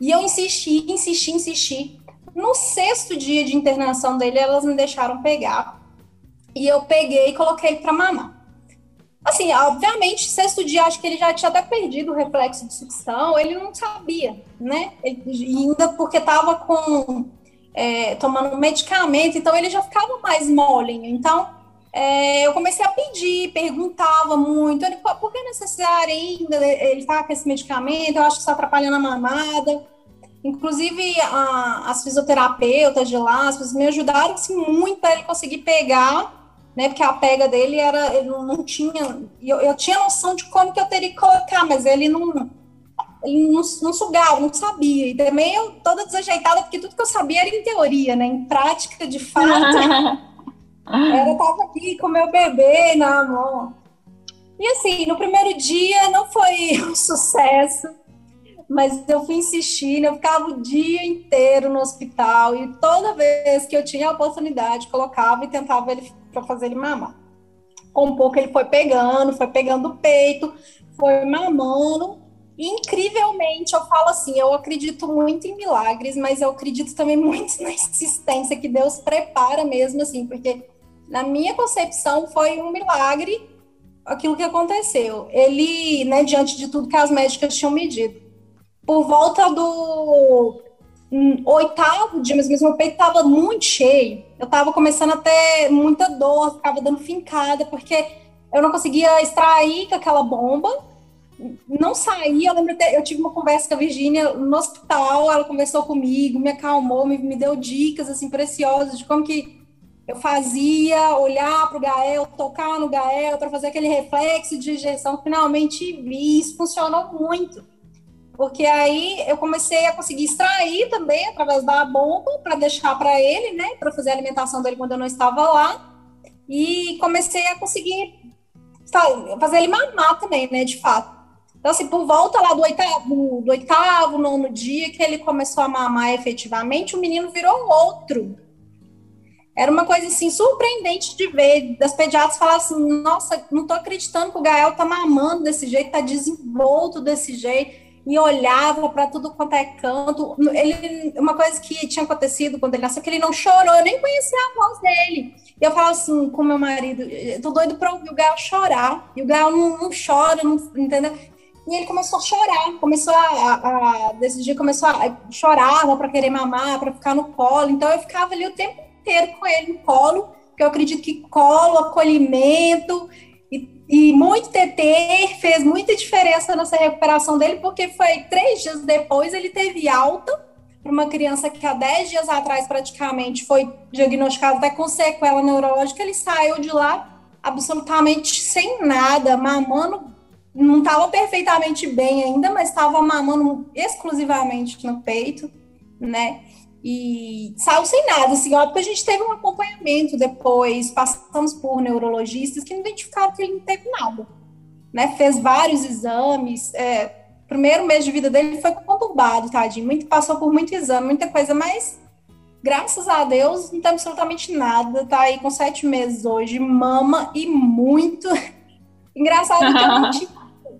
E 0.00 0.10
eu 0.10 0.20
insisti, 0.20 0.90
insisti, 0.92 1.30
insisti. 1.30 2.00
No 2.34 2.54
sexto 2.54 3.16
dia 3.16 3.44
de 3.44 3.56
internação 3.56 4.18
dele, 4.18 4.38
elas 4.38 4.64
me 4.64 4.74
deixaram 4.74 5.22
pegar. 5.22 5.80
E 6.54 6.66
eu 6.66 6.82
peguei 6.82 7.28
e 7.28 7.34
coloquei 7.34 7.76
para 7.76 7.92
mamar. 7.92 8.41
Assim, 9.24 9.52
obviamente, 9.52 10.28
sexto 10.28 10.64
dia, 10.64 10.84
acho 10.84 11.00
que 11.00 11.06
ele 11.06 11.16
já 11.16 11.32
tinha 11.32 11.48
até 11.48 11.62
perdido 11.62 12.10
o 12.10 12.14
reflexo 12.14 12.66
de 12.66 12.74
sucção, 12.74 13.38
ele 13.38 13.56
não 13.56 13.72
sabia, 13.72 14.42
né? 14.58 14.92
Ele, 15.02 15.22
ainda 15.26 15.90
porque 15.90 16.16
estava 16.16 16.56
com 16.56 17.26
é, 17.72 18.16
tomando 18.16 18.56
medicamento, 18.56 19.38
então 19.38 19.54
ele 19.54 19.70
já 19.70 19.80
ficava 19.80 20.18
mais 20.18 20.48
molinho. 20.48 21.06
Então, 21.06 21.48
é, 21.92 22.46
eu 22.46 22.52
comecei 22.52 22.84
a 22.84 22.88
pedir, 22.88 23.52
perguntava 23.52 24.36
muito, 24.36 24.84
ele, 24.84 24.96
por 24.96 25.30
que 25.30 25.38
é 25.38 25.44
necessário 25.44 26.12
ainda 26.12 26.56
ele 26.66 27.04
tá 27.04 27.22
com 27.22 27.32
esse 27.32 27.46
medicamento? 27.46 28.16
Eu 28.16 28.22
acho 28.22 28.36
que 28.36 28.40
está 28.40 28.52
atrapalhando 28.52 28.96
a 28.96 29.00
mamada. 29.00 29.86
Inclusive, 30.42 31.20
a, 31.20 31.90
as 31.90 32.02
fisioterapeutas 32.02 33.08
de 33.08 33.16
lá, 33.16 33.46
as 33.48 33.72
me 33.72 33.86
ajudaram 33.86 34.34
assim, 34.34 34.56
muito 34.56 35.00
para 35.00 35.12
ele 35.12 35.22
conseguir 35.22 35.58
pegar 35.58 36.41
né? 36.76 36.88
Porque 36.88 37.02
a 37.02 37.12
pega 37.12 37.48
dele 37.48 37.78
era, 37.78 38.14
ele 38.14 38.28
não 38.28 38.64
tinha, 38.64 39.20
eu, 39.40 39.60
eu 39.60 39.76
tinha 39.76 39.98
noção 39.98 40.34
de 40.34 40.44
como 40.46 40.72
que 40.72 40.80
eu 40.80 40.86
teria 40.86 41.10
que 41.10 41.16
colocar, 41.16 41.66
mas 41.66 41.84
ele 41.84 42.08
não, 42.08 42.50
ele 43.22 43.46
não, 43.48 43.62
não 43.82 43.92
sugava, 43.92 44.40
não 44.40 44.52
sabia. 44.52 45.08
E 45.08 45.14
também 45.14 45.54
eu 45.54 45.72
toda 45.82 46.06
desajeitada, 46.06 46.62
porque 46.62 46.78
tudo 46.78 46.96
que 46.96 47.02
eu 47.02 47.06
sabia 47.06 47.40
era 47.40 47.50
em 47.50 47.62
teoria, 47.62 48.16
né? 48.16 48.24
Em 48.24 48.44
prática, 48.44 49.06
de 49.06 49.18
fato, 49.18 49.46
era 50.86 51.34
tava 51.36 51.64
aqui 51.64 51.96
com 51.98 52.08
meu 52.08 52.30
bebê 52.30 52.94
na 52.96 53.24
mão. 53.24 53.74
E 54.58 54.66
assim, 54.68 55.06
no 55.06 55.16
primeiro 55.16 55.56
dia 55.58 56.08
não 56.10 56.26
foi 56.26 56.80
um 56.88 56.94
sucesso 56.94 57.88
mas 58.72 59.06
eu 59.06 59.24
fui 59.26 59.34
insistindo, 59.34 60.06
eu 60.06 60.14
ficava 60.14 60.46
o 60.46 60.62
dia 60.62 61.04
inteiro 61.04 61.68
no 61.68 61.78
hospital 61.78 62.56
e 62.56 62.72
toda 62.78 63.14
vez 63.14 63.66
que 63.66 63.76
eu 63.76 63.84
tinha 63.84 64.08
a 64.08 64.12
oportunidade, 64.12 64.88
colocava 64.88 65.44
e 65.44 65.48
tentava 65.48 65.92
ele 65.92 66.10
para 66.32 66.42
fazer 66.44 66.66
ele 66.66 66.74
mamar. 66.74 67.14
Com 67.92 68.16
pouco 68.16 68.38
ele 68.38 68.50
foi 68.50 68.64
pegando, 68.64 69.36
foi 69.36 69.46
pegando 69.48 69.88
o 69.88 69.96
peito, 69.96 70.54
foi 70.96 71.22
mamando. 71.26 72.22
Incrivelmente, 72.58 73.74
eu 73.74 73.84
falo 73.84 74.08
assim, 74.08 74.38
eu 74.38 74.54
acredito 74.54 75.06
muito 75.06 75.46
em 75.46 75.54
milagres, 75.54 76.16
mas 76.16 76.40
eu 76.40 76.48
acredito 76.48 76.94
também 76.94 77.16
muito 77.18 77.62
na 77.62 77.70
insistência 77.70 78.56
que 78.56 78.68
Deus 78.68 78.98
prepara 79.00 79.66
mesmo 79.66 80.00
assim, 80.00 80.26
porque 80.26 80.66
na 81.10 81.22
minha 81.22 81.52
concepção 81.52 82.26
foi 82.26 82.58
um 82.62 82.72
milagre 82.72 83.50
aquilo 84.02 84.34
que 84.34 84.42
aconteceu. 84.42 85.28
Ele, 85.30 86.06
né, 86.06 86.24
diante 86.24 86.56
de 86.56 86.68
tudo 86.68 86.88
que 86.88 86.96
as 86.96 87.10
médicas 87.10 87.54
tinham 87.54 87.70
medido, 87.70 88.21
por 88.86 89.04
volta 89.04 89.48
do 89.50 90.62
oitavo 91.44 92.22
dia, 92.22 92.34
mas 92.34 92.48
meu 92.48 92.74
peito 92.74 92.92
estava 92.92 93.22
muito 93.22 93.64
cheio. 93.64 94.24
Eu 94.38 94.46
estava 94.46 94.72
começando 94.72 95.12
a 95.12 95.16
ter 95.16 95.68
muita 95.70 96.08
dor, 96.08 96.54
ficava 96.54 96.80
dando 96.80 96.98
fincada, 96.98 97.66
porque 97.66 98.06
eu 98.52 98.62
não 98.62 98.70
conseguia 98.70 99.20
extrair 99.22 99.88
com 99.88 99.94
aquela 99.94 100.22
bomba. 100.22 100.70
Não 101.68 101.94
saía, 101.94 102.50
eu 102.50 102.54
lembro 102.54 102.72
até, 102.72 102.96
eu 102.96 103.02
tive 103.02 103.20
uma 103.20 103.32
conversa 103.32 103.68
com 103.68 103.74
a 103.74 103.78
Virgínia 103.78 104.32
no 104.32 104.56
hospital, 104.56 105.30
ela 105.30 105.44
conversou 105.44 105.82
comigo, 105.82 106.38
me 106.38 106.50
acalmou, 106.50 107.04
me, 107.04 107.18
me 107.18 107.34
deu 107.34 107.56
dicas 107.56 108.08
assim 108.08 108.30
preciosas 108.30 108.96
de 108.96 109.04
como 109.04 109.24
que 109.24 109.60
eu 110.06 110.16
fazia, 110.16 111.16
olhar 111.16 111.68
para 111.68 111.78
o 111.78 111.80
Gael, 111.80 112.26
tocar 112.36 112.78
no 112.78 112.88
Gael 112.88 113.38
para 113.38 113.50
fazer 113.50 113.68
aquele 113.68 113.88
reflexo 113.88 114.58
de 114.58 114.72
injeção. 114.72 115.20
Finalmente 115.22 116.00
vi, 116.00 116.38
isso 116.38 116.56
funcionou 116.56 117.12
muito 117.12 117.72
porque 118.42 118.66
aí 118.66 119.24
eu 119.28 119.36
comecei 119.36 119.86
a 119.86 119.92
conseguir 119.92 120.24
extrair 120.24 120.88
também 120.88 121.28
através 121.28 121.62
da 121.62 121.84
bomba 121.84 122.40
para 122.42 122.56
deixar 122.56 122.98
para 122.98 123.20
ele, 123.20 123.56
né, 123.56 123.76
para 123.78 123.92
fazer 123.92 124.10
a 124.10 124.14
alimentação 124.14 124.60
dele 124.60 124.74
quando 124.74 124.90
eu 124.90 124.98
não 124.98 125.06
estava 125.06 125.42
lá, 125.42 125.94
e 126.48 126.98
comecei 127.00 127.46
a 127.46 127.54
conseguir 127.54 128.18
fazer 129.38 129.58
ele 129.58 129.68
mamar 129.68 130.18
também, 130.18 130.50
né, 130.50 130.64
de 130.64 130.80
fato. 130.80 131.16
Então, 131.56 131.70
assim, 131.70 131.86
por 131.86 132.04
volta 132.04 132.40
lá 132.40 132.52
do 132.52 132.62
oitavo, 132.62 133.42
do 133.42 133.50
oitavo, 133.52 134.18
nono 134.18 134.50
dia 134.50 134.90
que 134.90 135.00
ele 135.00 135.18
começou 135.18 135.62
a 135.62 135.68
mamar 135.68 136.12
efetivamente, 136.12 136.96
o 136.96 137.00
menino 137.00 137.30
virou 137.30 137.70
outro. 137.70 138.36
Era 139.56 139.70
uma 139.70 139.84
coisa, 139.84 140.08
assim, 140.08 140.30
surpreendente 140.30 141.16
de 141.16 141.28
ver, 141.28 141.76
das 141.78 141.94
pediatras 141.94 142.38
falar 142.38 142.56
assim, 142.56 143.02
nossa, 143.02 143.46
não 143.52 143.68
tô 143.68 143.74
acreditando 143.74 144.32
que 144.32 144.38
o 144.38 144.42
Gael 144.42 144.74
tá 144.74 144.84
mamando 144.84 145.44
desse 145.44 145.68
jeito, 145.68 145.92
tá 145.92 146.00
desenvolto 146.00 147.00
desse 147.00 147.36
jeito 147.36 147.91
e 148.06 148.18
olhava 148.18 148.88
para 148.88 149.06
tudo 149.06 149.32
quanto 149.32 149.54
é 149.54 149.64
canto. 149.64 150.36
Ele, 150.52 151.14
uma 151.18 151.34
coisa 151.34 151.60
que 151.60 151.86
tinha 151.86 152.04
acontecido 152.04 152.58
quando 152.58 152.74
ele 152.74 152.82
nasceu, 152.82 153.02
que 153.02 153.10
ele 153.10 153.18
não 153.18 153.32
chorou, 153.32 153.74
eu 153.74 153.84
nem 153.84 154.00
conhecia 154.00 154.38
a 154.38 154.54
voz 154.54 154.80
dele. 154.80 155.34
E 155.60 155.64
eu 155.64 155.70
falo 155.70 155.90
assim 155.90 156.28
com 156.30 156.42
meu 156.42 156.58
marido, 156.58 157.04
tô 157.40 157.50
doido 157.50 157.76
para 157.76 157.92
ouvir 157.92 158.10
o 158.10 158.14
Gael 158.14 158.36
chorar. 158.36 159.12
E 159.16 159.22
o 159.22 159.26
Gael 159.26 159.50
não, 159.50 159.78
não 159.78 159.90
chora, 159.90 160.42
não, 160.42 160.56
entendeu? 160.76 161.16
E 161.68 161.76
ele 161.76 161.86
começou 161.86 162.18
a 162.18 162.22
chorar, 162.22 162.72
começou 162.80 163.14
a, 163.14 163.20
a, 163.20 164.10
a 164.10 164.54
começou 164.56 164.88
a 164.88 165.16
chorava 165.30 165.96
para 165.96 166.08
querer 166.08 166.28
mamar, 166.28 166.80
para 166.80 166.92
ficar 166.92 167.14
no 167.14 167.24
colo. 167.32 167.70
Então 167.70 167.88
eu 167.88 168.00
ficava 168.00 168.34
ali 168.34 168.46
o 168.46 168.52
tempo 168.52 168.82
inteiro 169.00 169.32
com 169.38 169.46
ele 169.46 169.74
no 169.74 169.78
colo, 169.78 170.30
porque 170.48 170.62
eu 170.64 170.66
acredito 170.66 171.02
que 171.02 171.20
colo, 171.30 171.78
acolhimento 171.78 173.08
e 173.88 174.12
muito 174.12 174.48
TT 174.48 175.36
fez 175.40 175.62
muita 175.64 175.94
diferença 175.94 176.56
nessa 176.56 176.76
recuperação 176.76 177.36
dele, 177.38 177.60
porque 177.60 177.88
foi 177.88 178.24
três 178.30 178.62
dias 178.62 178.80
depois 178.82 179.34
ele 179.34 179.50
teve 179.50 179.88
alta 179.88 180.32
para 180.82 180.92
uma 180.92 181.06
criança 181.06 181.48
que 181.48 181.64
há 181.64 181.74
dez 181.74 182.10
dias 182.10 182.28
atrás 182.28 182.66
praticamente 182.66 183.44
foi 183.44 183.72
diagnosticada 183.92 184.58
até 184.58 184.70
com 184.70 184.88
sequela 184.88 185.42
neurológica, 185.42 186.02
ele 186.02 186.14
saiu 186.14 186.60
de 186.60 186.70
lá 186.70 187.20
absolutamente 187.42 188.40
sem 188.40 188.84
nada, 188.86 189.36
mamando, 189.36 190.12
não 190.54 190.78
estava 190.78 191.08
perfeitamente 191.08 191.86
bem 191.86 192.24
ainda, 192.24 192.50
mas 192.50 192.68
estava 192.68 193.00
mamando 193.00 193.70
exclusivamente 193.74 194.84
no 194.86 195.00
peito, 195.02 195.50
né? 196.00 196.42
E 196.84 197.54
saiu 197.56 197.86
sem 197.86 198.04
nada, 198.06 198.32
assim, 198.32 198.54
ó, 198.54 198.66
porque 198.66 198.80
a 198.80 198.84
gente 198.84 199.04
teve 199.04 199.22
um 199.22 199.32
acompanhamento 199.32 200.16
depois, 200.16 200.90
passamos 200.90 201.54
por 201.54 201.80
neurologistas 201.80 202.64
que 202.64 202.74
não 202.74 202.80
identificaram 202.80 203.32
que 203.32 203.42
ele 203.42 203.54
não 203.54 203.60
teve 203.60 203.88
nada, 203.90 204.26
né, 204.92 205.14
fez 205.16 205.38
vários 205.38 205.84
exames, 205.84 206.74
é, 206.74 207.06
primeiro 207.46 207.86
mês 207.86 208.04
de 208.04 208.10
vida 208.10 208.28
dele 208.28 208.60
foi 208.60 208.72
conturbado, 208.72 209.50
tadinho, 209.50 209.86
muito, 209.86 210.06
passou 210.06 210.36
por 210.36 210.52
muito 210.52 210.74
exame, 210.74 211.06
muita 211.06 211.28
coisa, 211.28 211.54
mas 211.54 212.00
graças 212.62 213.08
a 213.08 213.24
Deus 213.24 213.70
não 213.70 213.80
tem 213.80 213.90
absolutamente 213.92 214.52
nada, 214.52 215.06
tá 215.06 215.20
aí 215.20 215.38
com 215.38 215.50
sete 215.50 215.86
meses 215.86 216.24
hoje, 216.24 216.58
mama 216.58 217.30
e 217.32 217.46
muito, 217.46 218.28
engraçado 219.14 219.60
que 219.60 219.84
eu 219.84 219.88
não 220.00 220.10
tinha, 220.10 220.28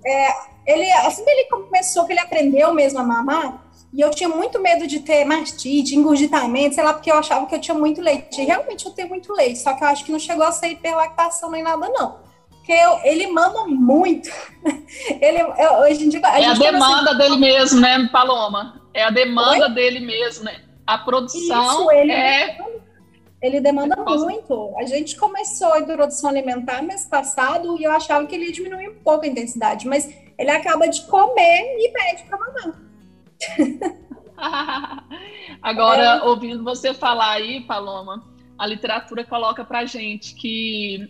é, 0.04 0.28
ele, 0.66 0.90
assim 0.92 1.24
que 1.24 1.30
ele 1.30 1.48
começou, 1.48 2.04
que 2.06 2.12
ele 2.12 2.20
aprendeu 2.20 2.74
mesmo 2.74 2.98
a 2.98 3.04
mamar, 3.04 3.61
e 3.92 4.00
eu 4.00 4.10
tinha 4.10 4.28
muito 4.28 4.58
medo 4.58 4.86
de 4.86 5.00
ter 5.00 5.24
mastite, 5.24 5.94
engurgitamento, 5.94 6.74
sei 6.74 6.82
lá, 6.82 6.94
porque 6.94 7.10
eu 7.10 7.16
achava 7.16 7.44
que 7.46 7.54
eu 7.54 7.60
tinha 7.60 7.76
muito 7.76 8.00
leite. 8.00 8.40
E 8.40 8.44
realmente 8.46 8.86
eu 8.86 8.92
tenho 8.92 9.08
muito 9.08 9.32
leite, 9.34 9.58
só 9.58 9.74
que 9.74 9.84
eu 9.84 9.88
acho 9.88 10.04
que 10.04 10.10
não 10.12 10.18
chegou 10.18 10.46
a 10.46 10.52
ser 10.52 10.68
hiperlactação 10.68 11.50
nem 11.50 11.62
nada, 11.62 11.88
não. 11.90 12.16
Porque 12.48 12.72
eu, 12.72 13.00
ele 13.04 13.26
mama 13.26 13.66
muito. 13.66 14.30
ele, 15.20 15.40
eu, 15.40 15.72
hoje 15.80 16.04
em 16.04 16.08
dia, 16.08 16.20
a 16.24 16.40
é 16.40 16.46
a 16.46 16.54
demanda 16.54 17.14
dele 17.16 17.36
mesmo, 17.36 17.80
né, 17.80 18.08
Paloma? 18.10 18.80
É 18.94 19.04
a 19.04 19.10
demanda 19.10 19.66
Oi? 19.66 19.74
dele 19.74 20.00
mesmo, 20.00 20.44
né? 20.44 20.62
A 20.86 20.96
produção 20.96 21.82
Isso, 21.82 21.90
ele 21.90 22.12
é. 22.12 22.58
Ele 23.42 23.60
demanda 23.60 23.96
muito. 23.96 24.74
A 24.78 24.86
gente 24.86 25.16
começou 25.16 25.72
a 25.72 25.80
introdução 25.80 26.30
alimentar 26.30 26.80
mês 26.82 27.04
passado 27.04 27.76
e 27.78 27.84
eu 27.84 27.90
achava 27.90 28.24
que 28.26 28.34
ele 28.34 28.46
ia 28.46 28.52
diminuir 28.52 28.88
um 28.88 29.02
pouco 29.02 29.24
a 29.24 29.28
intensidade, 29.28 29.86
mas 29.86 30.08
ele 30.38 30.50
acaba 30.50 30.88
de 30.88 31.02
comer 31.02 31.76
e 31.78 31.88
pede 31.92 32.22
para 32.22 32.38
mamar. 32.38 32.91
Agora, 35.62 36.02
é. 36.02 36.22
ouvindo 36.22 36.64
você 36.64 36.92
falar 36.92 37.32
aí, 37.32 37.60
Paloma, 37.60 38.24
a 38.58 38.66
literatura 38.66 39.24
coloca 39.24 39.64
para 39.64 39.84
gente 39.84 40.34
que 40.34 41.08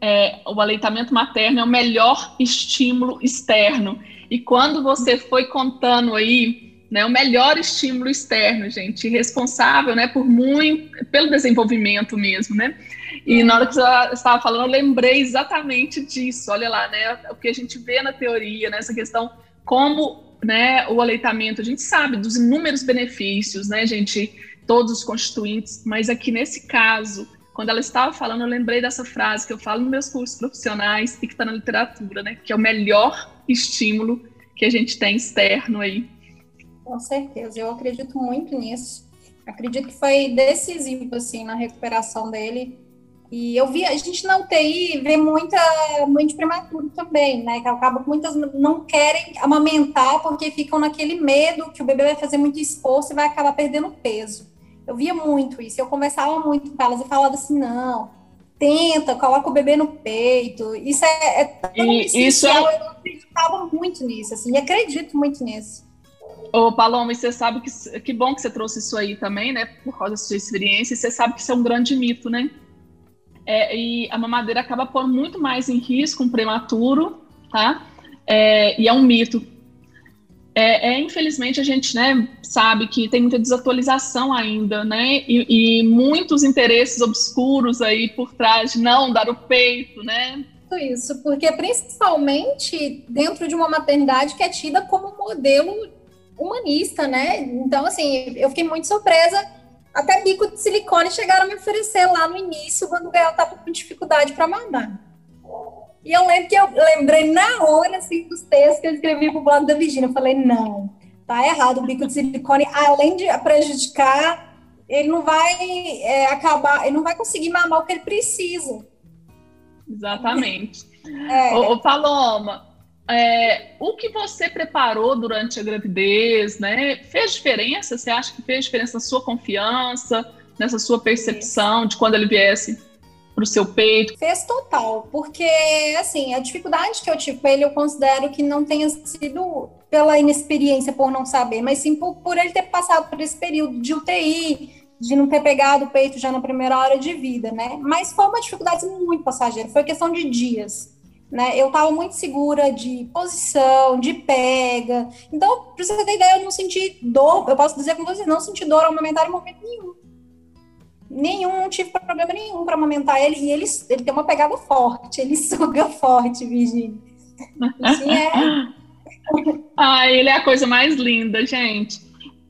é, 0.00 0.40
o 0.46 0.60
aleitamento 0.60 1.12
materno 1.12 1.60
é 1.60 1.64
o 1.64 1.66
melhor 1.66 2.34
estímulo 2.38 3.18
externo. 3.22 4.00
E 4.30 4.38
quando 4.38 4.82
você 4.82 5.18
foi 5.18 5.46
contando 5.46 6.14
aí, 6.14 6.84
né, 6.90 7.04
o 7.04 7.10
melhor 7.10 7.58
estímulo 7.58 8.08
externo, 8.08 8.70
gente, 8.70 9.08
responsável, 9.08 9.94
né, 9.94 10.08
por 10.08 10.24
muito, 10.24 11.04
pelo 11.06 11.30
desenvolvimento 11.30 12.16
mesmo, 12.16 12.56
né? 12.56 12.76
E 13.26 13.44
na 13.44 13.56
hora 13.56 13.66
que 13.66 13.74
você 13.74 13.82
estava 14.12 14.40
falando, 14.40 14.62
eu 14.62 14.70
lembrei 14.70 15.20
exatamente 15.20 16.04
disso. 16.04 16.50
Olha 16.50 16.68
lá, 16.68 16.88
né, 16.88 17.18
o 17.30 17.34
que 17.34 17.48
a 17.48 17.52
gente 17.52 17.78
vê 17.78 18.02
na 18.02 18.12
teoria, 18.12 18.70
nessa 18.70 18.92
né, 18.92 18.98
questão 18.98 19.30
como 19.64 20.29
né, 20.44 20.88
o 20.88 21.00
aleitamento, 21.00 21.60
a 21.60 21.64
gente 21.64 21.82
sabe 21.82 22.16
dos 22.16 22.36
inúmeros 22.36 22.82
benefícios, 22.82 23.68
né, 23.68 23.86
gente, 23.86 24.32
todos 24.66 24.92
os 24.92 25.04
constituintes, 25.04 25.82
mas 25.84 26.08
aqui 26.08 26.30
nesse 26.30 26.66
caso, 26.66 27.28
quando 27.54 27.68
ela 27.68 27.80
estava 27.80 28.12
falando, 28.12 28.42
eu 28.42 28.46
lembrei 28.46 28.80
dessa 28.80 29.04
frase 29.04 29.46
que 29.46 29.52
eu 29.52 29.58
falo 29.58 29.82
nos 29.82 29.90
meus 29.90 30.08
cursos 30.08 30.38
profissionais 30.38 31.18
e 31.22 31.26
que 31.26 31.34
está 31.34 31.44
na 31.44 31.52
literatura, 31.52 32.22
né, 32.22 32.36
que 32.36 32.52
é 32.52 32.56
o 32.56 32.58
melhor 32.58 33.30
estímulo 33.48 34.22
que 34.56 34.64
a 34.64 34.70
gente 34.70 34.98
tem 34.98 35.16
externo 35.16 35.80
aí. 35.80 36.08
Com 36.84 36.98
certeza, 36.98 37.58
eu 37.58 37.70
acredito 37.70 38.18
muito 38.18 38.58
nisso. 38.58 39.08
Acredito 39.46 39.88
que 39.88 39.94
foi 39.94 40.30
decisivo, 40.30 41.14
assim, 41.14 41.44
na 41.44 41.54
recuperação 41.54 42.30
dele, 42.30 42.78
e 43.30 43.56
eu 43.56 43.68
vi, 43.68 43.84
a 43.84 43.96
gente 43.96 44.26
na 44.26 44.38
UTI 44.38 45.00
vê 45.02 45.16
muita 45.16 45.56
muito 46.08 46.34
prematuro 46.34 46.90
também, 46.90 47.44
né? 47.44 47.60
Que 47.60 47.68
acaba 47.68 48.02
muitas 48.04 48.34
não 48.34 48.84
querem 48.84 49.34
amamentar 49.40 50.20
porque 50.20 50.50
ficam 50.50 50.80
naquele 50.80 51.20
medo 51.20 51.70
que 51.70 51.80
o 51.80 51.84
bebê 51.84 52.02
vai 52.02 52.16
fazer 52.16 52.38
muito 52.38 52.58
esforço 52.58 53.12
e 53.12 53.14
vai 53.14 53.26
acabar 53.26 53.52
perdendo 53.52 53.94
peso. 54.02 54.50
Eu 54.84 54.96
via 54.96 55.14
muito 55.14 55.62
isso, 55.62 55.80
eu 55.80 55.86
conversava 55.86 56.40
muito 56.40 56.72
com 56.72 56.82
elas 56.82 57.00
e 57.00 57.04
falava 57.04 57.34
assim, 57.34 57.56
não, 57.56 58.10
tenta, 58.58 59.14
coloca 59.14 59.48
o 59.48 59.52
bebê 59.52 59.76
no 59.76 59.86
peito. 59.86 60.74
Isso 60.74 61.04
é, 61.04 61.40
é 61.42 61.44
tão 61.44 61.70
e, 61.76 62.26
isso 62.26 62.48
é... 62.48 62.58
eu 62.58 62.66
acreditava 62.88 63.68
muito 63.72 64.04
nisso, 64.04 64.34
assim, 64.34 64.52
e 64.52 64.56
acredito 64.56 65.16
muito 65.16 65.44
nisso. 65.44 65.88
Ô, 66.52 66.72
Paloma, 66.72 67.12
e 67.12 67.14
você 67.14 67.30
sabe 67.30 67.60
que 67.60 68.00
que 68.00 68.12
bom 68.12 68.34
que 68.34 68.42
você 68.42 68.50
trouxe 68.50 68.80
isso 68.80 68.96
aí 68.96 69.14
também, 69.14 69.52
né? 69.52 69.66
Por 69.84 69.96
causa 69.96 70.14
da 70.14 70.16
sua 70.16 70.36
experiência, 70.36 70.94
e 70.94 70.96
você 70.96 71.12
sabe 71.12 71.34
que 71.34 71.40
isso 71.40 71.52
é 71.52 71.54
um 71.54 71.62
grande 71.62 71.94
mito, 71.94 72.28
né? 72.28 72.50
É, 73.50 73.76
e 73.76 74.08
a 74.12 74.16
mamadeira 74.16 74.60
acaba 74.60 74.86
pondo 74.86 75.12
muito 75.12 75.40
mais 75.40 75.68
em 75.68 75.78
risco 75.78 76.22
um 76.22 76.28
prematuro, 76.28 77.20
tá? 77.50 77.84
É, 78.24 78.80
e 78.80 78.86
é 78.86 78.92
um 78.92 79.02
mito. 79.02 79.44
É, 80.54 80.92
é, 80.92 81.00
infelizmente 81.00 81.58
a 81.58 81.64
gente 81.64 81.96
né, 81.96 82.28
sabe 82.44 82.86
que 82.86 83.08
tem 83.08 83.22
muita 83.22 83.40
desatualização 83.40 84.32
ainda, 84.32 84.84
né? 84.84 85.24
E, 85.26 85.80
e, 85.80 85.82
muitos 85.82 86.44
interesses 86.44 87.00
obscuros 87.00 87.82
aí 87.82 88.08
por 88.10 88.32
trás 88.34 88.74
de 88.74 88.78
não 88.78 89.12
dar 89.12 89.28
o 89.28 89.34
peito, 89.34 90.00
né? 90.04 90.44
Isso, 90.92 91.20
porque 91.20 91.50
principalmente 91.50 93.04
dentro 93.08 93.48
de 93.48 93.56
uma 93.56 93.68
maternidade 93.68 94.36
que 94.36 94.44
é 94.44 94.48
tida 94.48 94.82
como 94.82 95.16
modelo 95.18 95.88
humanista, 96.38 97.08
né? 97.08 97.40
Então, 97.40 97.84
assim, 97.84 98.32
eu 98.36 98.48
fiquei 98.50 98.62
muito 98.62 98.86
surpresa 98.86 99.44
até 99.94 100.22
bico 100.22 100.50
de 100.50 100.60
silicone 100.60 101.10
chegaram 101.10 101.44
a 101.44 101.46
me 101.46 101.54
oferecer 101.54 102.06
lá 102.06 102.28
no 102.28 102.36
início, 102.36 102.88
quando 102.88 103.06
o 103.06 103.10
Gael 103.10 103.30
estava 103.30 103.56
com 103.56 103.70
dificuldade 103.70 104.32
para 104.32 104.46
mandar. 104.46 104.98
E 106.04 106.12
eu 106.12 106.26
lembro 106.26 106.48
que 106.48 106.54
eu 106.54 106.68
lembrei 106.96 107.30
na 107.30 107.62
hora, 107.64 107.98
assim, 107.98 108.26
dos 108.28 108.42
textos 108.42 108.80
que 108.80 108.86
eu 108.86 108.94
escrevi 108.94 109.30
para 109.30 109.40
o 109.40 109.44
blog 109.44 109.66
da 109.66 109.74
Virginia. 109.74 110.08
Eu 110.08 110.12
falei, 110.12 110.34
não, 110.34 110.90
tá 111.26 111.46
errado, 111.46 111.78
o 111.78 111.86
bico 111.86 112.06
de 112.06 112.12
silicone, 112.12 112.66
além 112.72 113.16
de 113.16 113.26
prejudicar, 113.40 114.56
ele 114.88 115.08
não 115.08 115.22
vai 115.22 116.02
é, 116.02 116.26
acabar, 116.26 116.86
ele 116.86 116.96
não 116.96 117.02
vai 117.02 117.14
conseguir 117.14 117.50
mamar 117.50 117.80
o 117.80 117.86
que 117.86 117.92
ele 117.92 118.00
precisa. 118.00 118.86
Exatamente. 119.88 120.88
É. 121.28 121.54
Ô, 121.54 121.72
ô 121.72 121.80
Paloma, 121.80 122.69
é, 123.10 123.72
o 123.78 123.94
que 123.96 124.08
você 124.10 124.48
preparou 124.48 125.18
durante 125.18 125.58
a 125.58 125.62
gravidez, 125.62 126.58
né? 126.58 126.96
Fez 127.04 127.32
diferença? 127.32 127.98
Você 127.98 128.10
acha 128.10 128.32
que 128.32 128.42
fez 128.42 128.64
diferença 128.64 128.94
na 128.94 129.00
sua 129.00 129.22
confiança, 129.22 130.24
nessa 130.58 130.78
sua 130.78 131.00
percepção 131.00 131.86
de 131.86 131.96
quando 131.96 132.14
ele 132.14 132.26
viesse 132.26 132.80
para 133.34 133.42
o 133.42 133.46
seu 133.46 133.66
peito? 133.66 134.16
Fez 134.18 134.44
total, 134.44 135.08
porque 135.10 135.48
assim, 135.98 136.34
a 136.34 136.38
dificuldade 136.38 137.00
que 137.02 137.10
eu 137.10 137.16
tive 137.16 137.38
com 137.38 137.48
ele, 137.48 137.64
eu 137.64 137.70
considero 137.70 138.28
que 138.30 138.42
não 138.42 138.64
tenha 138.64 138.88
sido 138.88 139.70
pela 139.90 140.18
inexperiência, 140.18 140.92
por 140.92 141.10
não 141.10 141.26
saber, 141.26 141.62
mas 141.62 141.78
sim 141.78 141.96
por, 141.96 142.16
por 142.16 142.36
ele 142.36 142.50
ter 142.50 142.62
passado 142.62 143.08
por 143.08 143.20
esse 143.20 143.36
período 143.36 143.80
de 143.80 143.94
UTI, 143.94 144.84
de 145.00 145.16
não 145.16 145.26
ter 145.26 145.40
pegado 145.42 145.86
o 145.86 145.90
peito 145.90 146.18
já 146.18 146.30
na 146.30 146.40
primeira 146.40 146.78
hora 146.78 146.98
de 146.98 147.14
vida, 147.14 147.50
né? 147.50 147.78
Mas 147.80 148.12
foi 148.12 148.26
uma 148.26 148.40
dificuldade 148.40 148.86
muito 148.86 149.24
passageira, 149.24 149.68
foi 149.68 149.82
questão 149.82 150.12
de 150.12 150.28
dias 150.28 150.99
né? 151.30 151.56
Eu 151.56 151.68
estava 151.68 151.90
muito 151.92 152.14
segura 152.14 152.72
de 152.72 153.08
posição, 153.12 154.00
de 154.00 154.14
pega. 154.14 155.08
Então, 155.32 155.66
para 155.76 155.84
você 155.84 156.04
ter 156.04 156.16
ideia, 156.16 156.38
eu 156.38 156.44
não 156.44 156.50
senti 156.50 156.98
dor. 157.02 157.48
Eu 157.48 157.56
posso 157.56 157.76
dizer 157.76 157.94
com 157.94 158.04
vocês, 158.04 158.26
não 158.26 158.40
senti 158.40 158.64
dor 158.64 158.84
aumentar 158.84 159.26
em 159.26 159.30
momento 159.30 159.62
nenhum. 159.62 159.94
Nenhum, 161.08 161.60
não 161.62 161.68
tive 161.68 161.90
problema 161.90 162.32
nenhum 162.32 162.64
para 162.64 162.74
amamentar 162.74 163.20
ele. 163.20 163.36
E 163.36 163.52
ele, 163.52 163.64
ele 163.88 164.02
tem 164.02 164.12
uma 164.12 164.24
pegada 164.24 164.56
forte, 164.56 165.20
ele 165.20 165.36
suga 165.36 165.86
forte, 165.86 166.44
Virginia. 166.44 166.98
Assim 167.82 168.10
é. 168.10 168.30
ah, 169.76 170.10
ele 170.10 170.28
é 170.28 170.34
a 170.34 170.44
coisa 170.44 170.66
mais 170.66 170.96
linda, 170.96 171.46
gente. 171.46 172.00